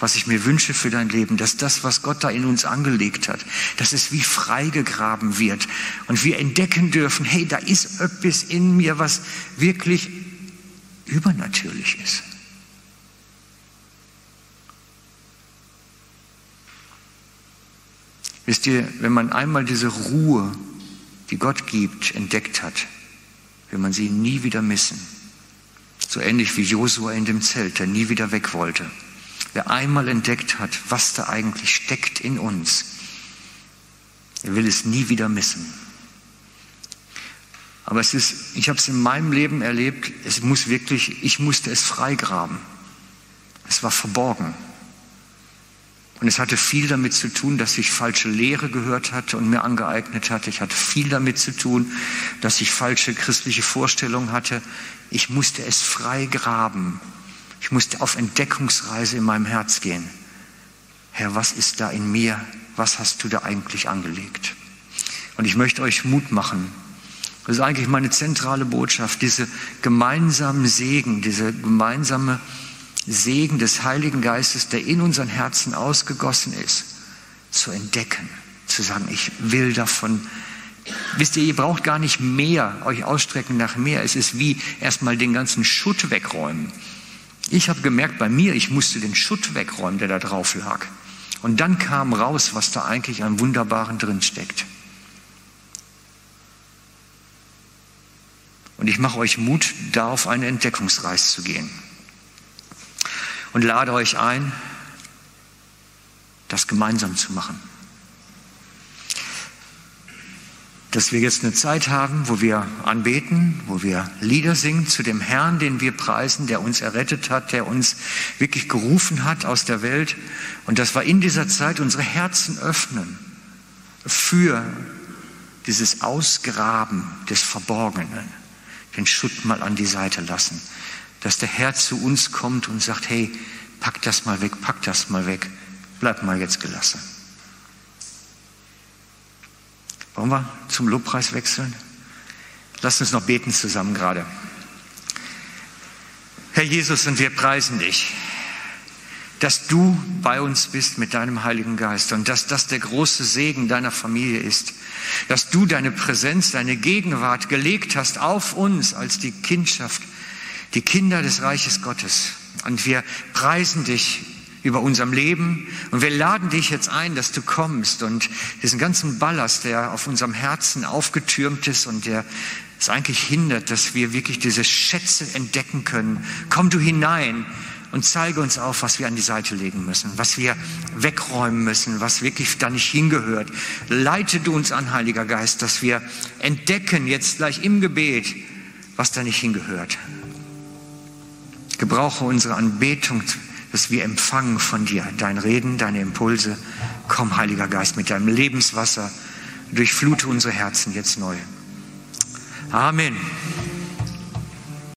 was 0.01 0.17
ich 0.17 0.27
mir 0.27 0.45
wünsche 0.45 0.75
für 0.75 0.91
dein 0.91 1.09
Leben, 1.09 1.37
dass 1.37 1.57
das, 1.57 1.85
was 1.85 2.03
Gott 2.03 2.25
da 2.25 2.31
in 2.31 2.45
uns 2.45 2.65
angelegt 2.65 3.29
hat, 3.29 3.45
dass 3.77 3.93
es 3.93 4.13
wie 4.13 4.23
freigegraben 4.23 5.39
wird 5.39 5.69
und 6.09 6.25
wir 6.25 6.39
entdecken 6.39 6.91
dürfen, 6.91 7.25
hey, 7.25 7.47
da 7.47 7.59
ist 7.59 8.01
etwas 8.01 8.43
in 8.43 8.77
mir, 8.77 8.99
was 8.99 9.23
wirklich 9.57 10.09
übernatürlich 11.07 11.99
ist. 12.03 12.23
Wisst 18.47 18.67
ihr, 18.67 18.89
wenn 19.01 19.13
man 19.13 19.33
einmal 19.33 19.65
diese 19.65 19.87
Ruhe, 19.87 20.51
die 21.31 21.37
Gott 21.37 21.67
gibt, 21.69 22.15
entdeckt 22.17 22.63
hat, 22.63 22.87
will 23.71 23.79
man 23.79 23.93
sie 23.93 24.09
nie 24.09 24.43
wieder 24.43 24.63
missen. 24.63 24.99
So 26.09 26.21
ähnlich 26.21 26.57
wie 26.57 26.63
Josua 26.63 27.13
in 27.13 27.25
dem 27.25 27.43
Zelt, 27.43 27.79
der 27.79 27.87
nie 27.87 28.09
wieder 28.09 28.33
weg 28.33 28.53
wollte. 28.53 28.91
Wer 29.53 29.71
einmal 29.71 30.09
entdeckt 30.09 30.59
hat, 30.59 30.71
was 30.89 31.13
da 31.15 31.29
eigentlich 31.29 31.75
steckt 31.75 32.21
in 32.21 32.39
uns, 32.39 32.85
er 34.43 34.55
will 34.55 34.67
es 34.67 34.85
nie 34.85 35.09
wieder 35.09 35.29
missen. 35.29 35.67
Aber 37.85 38.01
es 38.01 38.15
ist, 38.15 38.57
ich 38.57 38.69
habe 38.69 38.79
es 38.79 38.89
in 38.89 39.03
meinem 39.03 39.33
Leben 39.33 39.63
erlebt, 39.63 40.13
es 40.25 40.43
muss 40.43 40.69
wirklich, 40.69 41.25
ich 41.25 41.41
musste 41.41 41.71
es 41.71 41.83
freigraben. 41.83 42.59
Es 43.69 43.83
war 43.83 43.91
verborgen. 43.91 44.55
Und 46.21 46.29
es 46.29 46.39
hatte 46.39 46.57
viel 46.57 46.87
damit 46.87 47.15
zu 47.15 47.33
tun, 47.33 47.57
dass 47.57 47.79
ich 47.79 47.91
falsche 47.91 48.29
Lehre 48.29 48.69
gehört 48.69 49.13
hatte 49.13 49.39
und 49.39 49.49
mir 49.49 49.65
angeeignet 49.65 50.31
hatte. 50.31 50.51
Ich 50.51 50.61
hatte 50.61 50.77
viel 50.77 51.09
damit 51.09 51.39
zu 51.39 51.57
tun, 51.57 51.91
dass 52.43 52.61
ich 52.61 52.71
falsche 52.71 53.15
christliche 53.15 53.63
Vorstellungen 53.63 54.31
hatte. 54.31 54.61
Ich 55.11 55.31
musste 55.31 55.65
es 55.65 55.81
frei 55.81 56.27
graben. 56.27 57.01
Ich 57.61 57.71
musste 57.71 58.01
auf 58.01 58.17
Entdeckungsreise 58.17 59.17
in 59.17 59.25
meinem 59.25 59.47
Herz 59.47 59.81
gehen. 59.81 60.09
Herr, 61.13 61.35
was 61.35 61.53
ist 61.53 61.81
da 61.81 61.91
in 61.91 62.11
mir? 62.11 62.41
Was 62.77 62.99
hast 62.99 63.23
du 63.23 63.29
da 63.29 63.43
eigentlich 63.43 63.89
angelegt? 63.89 64.55
Und 65.37 65.45
ich 65.45 65.57
möchte 65.57 65.83
euch 65.83 66.05
Mut 66.05 66.33
machen. 66.33 66.73
Das 67.47 67.57
ist 67.57 67.63
eigentlich 67.63 67.89
meine 67.89 68.11
zentrale 68.11 68.65
Botschaft, 68.65 69.23
diese 69.23 69.49
gemeinsamen 69.83 70.67
Segen, 70.67 71.23
diese 71.23 71.53
gemeinsame 71.53 72.41
Segen 73.07 73.59
des 73.59 73.83
Heiligen 73.83 74.21
Geistes, 74.21 74.69
der 74.69 74.85
in 74.85 75.01
unseren 75.01 75.29
Herzen 75.29 75.75
ausgegossen 75.75 76.53
ist, 76.53 76.85
zu 77.51 77.71
entdecken, 77.71 78.29
zu 78.67 78.83
sagen, 78.83 79.09
ich 79.11 79.33
will 79.41 79.73
davon. 79.73 80.21
Wisst 81.17 81.37
ihr, 81.37 81.43
ihr 81.43 81.57
braucht 81.57 81.83
gar 81.83 81.99
nicht 81.99 82.21
mehr, 82.21 82.83
euch 82.85 83.05
ausstrecken 83.05 83.57
nach 83.57 83.77
mehr. 83.77 84.03
Es 84.03 84.17
ist 84.17 84.39
wie 84.39 84.59
erstmal 84.81 85.17
den 85.17 85.33
ganzen 85.33 85.65
Schutt 85.65 86.11
wegräumen. 86.11 86.71
Ich 87.51 87.69
habe 87.69 87.81
gemerkt 87.81 88.19
bei 88.19 88.29
mir, 88.29 88.55
ich 88.55 88.71
musste 88.71 89.01
den 89.01 89.15
Schutt 89.15 89.55
wegräumen, 89.55 89.99
der 89.99 90.09
da 90.09 90.19
drauf 90.19 90.55
lag. 90.55 90.87
Und 91.43 91.61
dann 91.61 91.79
kam 91.79 92.13
raus, 92.13 92.55
was 92.55 92.71
da 92.71 92.85
eigentlich 92.85 93.25
an 93.25 93.41
Wunderbaren 93.41 93.99
drin 93.99 94.23
steckt. 94.23 94.65
Und 98.77 98.87
ich 98.87 98.99
mache 98.99 99.19
euch 99.19 99.37
Mut, 99.37 99.75
da 99.93 100.09
auf 100.09 100.27
eine 100.29 100.47
Entdeckungsreise 100.47 101.35
zu 101.35 101.43
gehen 101.43 101.69
und 103.53 103.63
lade 103.63 103.93
euch 103.93 104.17
ein, 104.19 104.53
das 106.49 106.67
gemeinsam 106.67 107.17
zu 107.17 107.33
machen. 107.33 107.61
Dass 110.91 111.13
wir 111.13 111.21
jetzt 111.21 111.45
eine 111.45 111.53
Zeit 111.53 111.89
haben, 111.89 112.29
wo 112.29 112.41
wir 112.41 112.67
anbeten, 112.85 113.61
wo 113.67 113.83
wir 113.83 114.11
Lieder 114.21 114.57
singen 114.57 114.89
zu 114.89 115.03
dem 115.03 115.21
Herrn, 115.21 115.59
den 115.59 115.81
wir 115.81 115.93
preisen, 115.93 116.47
der 116.47 116.61
uns 116.61 116.81
errettet 116.81 117.31
hat, 117.31 117.53
der 117.53 117.67
uns 117.67 117.97
wirklich 118.39 118.69
gerufen 118.69 119.25
hat 119.25 119.45
aus 119.45 119.65
der 119.65 119.83
Welt. 119.83 120.17
Und 120.67 120.79
dass 120.79 120.95
wir 120.95 121.03
in 121.03 121.21
dieser 121.21 121.47
Zeit 121.47 121.79
unsere 121.79 122.03
Herzen 122.03 122.59
öffnen 122.59 123.19
für 124.05 124.65
dieses 125.67 126.01
Ausgraben 126.01 127.05
des 127.29 127.43
Verborgenen, 127.43 128.29
den 128.97 129.07
Schutt 129.07 129.45
mal 129.45 129.63
an 129.63 129.77
die 129.77 129.87
Seite 129.87 130.23
lassen 130.23 130.61
dass 131.21 131.39
der 131.39 131.49
Herr 131.49 131.75
zu 131.75 132.03
uns 132.03 132.33
kommt 132.33 132.69
und 132.69 132.83
sagt, 132.83 133.09
hey, 133.09 133.31
pack 133.79 134.03
das 134.03 134.25
mal 134.25 134.41
weg, 134.41 134.61
pack 134.61 134.83
das 134.83 135.11
mal 135.11 135.27
weg, 135.27 135.49
bleib 136.01 136.23
mal 136.23 136.41
jetzt 136.41 136.61
gelassen. 136.61 137.01
Wollen 140.15 140.31
wir 140.31 140.49
zum 140.69 140.89
Lobpreis 140.89 141.33
wechseln? 141.33 141.75
Lass 142.83 143.01
uns 143.01 143.13
noch 143.13 143.23
beten 143.23 143.53
zusammen 143.53 143.95
gerade. 143.95 144.25
Herr 146.53 146.65
Jesus, 146.65 147.07
und 147.07 147.19
wir 147.19 147.31
preisen 147.31 147.79
dich, 147.79 148.13
dass 149.39 149.67
du 149.67 149.99
bei 150.23 150.41
uns 150.41 150.67
bist 150.67 150.99
mit 150.99 151.15
deinem 151.15 151.45
Heiligen 151.45 151.77
Geist 151.77 152.13
und 152.13 152.29
dass 152.29 152.47
das 152.47 152.67
der 152.67 152.79
große 152.79 153.25
Segen 153.25 153.69
deiner 153.69 153.91
Familie 153.91 154.41
ist, 154.41 154.75
dass 155.29 155.51
du 155.51 155.65
deine 155.65 155.91
Präsenz, 155.91 156.51
deine 156.51 156.77
Gegenwart 156.77 157.49
gelegt 157.49 157.97
hast 157.97 158.19
auf 158.19 158.55
uns 158.55 158.95
als 158.95 159.19
die 159.19 159.33
Kindschaft 159.33 160.03
die 160.75 160.83
Kinder 160.83 161.23
des 161.23 161.43
Reiches 161.43 161.83
Gottes. 161.83 162.33
Und 162.65 162.87
wir 162.87 163.03
preisen 163.33 163.85
dich 163.85 164.21
über 164.63 164.81
unserem 164.81 165.13
Leben 165.13 165.67
und 165.91 166.03
wir 166.03 166.11
laden 166.11 166.51
dich 166.51 166.71
jetzt 166.71 166.89
ein, 166.89 167.15
dass 167.15 167.33
du 167.33 167.43
kommst 167.43 168.03
und 168.03 168.29
diesen 168.63 168.79
ganzen 168.79 169.19
Ballast, 169.19 169.65
der 169.65 169.93
auf 169.93 170.07
unserem 170.07 170.35
Herzen 170.35 170.85
aufgetürmt 170.85 171.67
ist 171.67 171.87
und 171.87 172.07
der 172.07 172.25
es 172.79 172.89
eigentlich 172.89 173.23
hindert, 173.23 173.71
dass 173.71 173.95
wir 173.95 174.13
wirklich 174.13 174.39
diese 174.39 174.65
Schätze 174.65 175.27
entdecken 175.35 175.85
können. 175.85 176.25
Komm 176.49 176.71
du 176.71 176.79
hinein 176.79 177.45
und 177.93 178.05
zeige 178.05 178.41
uns 178.41 178.59
auf, 178.59 178.83
was 178.83 178.99
wir 178.99 179.07
an 179.07 179.17
die 179.17 179.23
Seite 179.23 179.55
legen 179.55 179.85
müssen, 179.85 180.13
was 180.17 180.39
wir 180.39 180.57
wegräumen 180.97 181.63
müssen, 181.65 182.01
was 182.01 182.23
wirklich 182.23 182.57
da 182.59 182.71
nicht 182.71 182.87
hingehört. 182.87 183.51
Leite 183.89 184.41
du 184.41 184.55
uns 184.55 184.73
an, 184.73 184.93
Heiliger 184.93 185.25
Geist, 185.25 185.63
dass 185.63 185.83
wir 185.83 186.03
entdecken 186.39 187.07
jetzt 187.07 187.39
gleich 187.39 187.63
im 187.65 187.81
Gebet, 187.81 188.35
was 188.97 189.13
da 189.13 189.23
nicht 189.23 189.39
hingehört. 189.39 189.99
Gebrauche 191.79 192.25
unsere 192.25 192.55
Anbetung, 192.55 193.23
dass 193.73 193.91
wir 193.91 194.05
empfangen 194.05 194.59
von 194.59 194.85
dir, 194.85 195.07
dein 195.19 195.39
Reden, 195.39 195.79
deine 195.79 196.01
Impulse. 196.01 196.59
Komm, 197.09 197.37
Heiliger 197.37 197.69
Geist, 197.69 197.97
mit 197.97 198.11
deinem 198.11 198.29
Lebenswasser, 198.29 199.11
durchflute 199.73 200.27
unsere 200.27 200.53
Herzen 200.53 200.93
jetzt 200.95 201.19
neu. 201.19 201.37
Amen. 202.73 203.17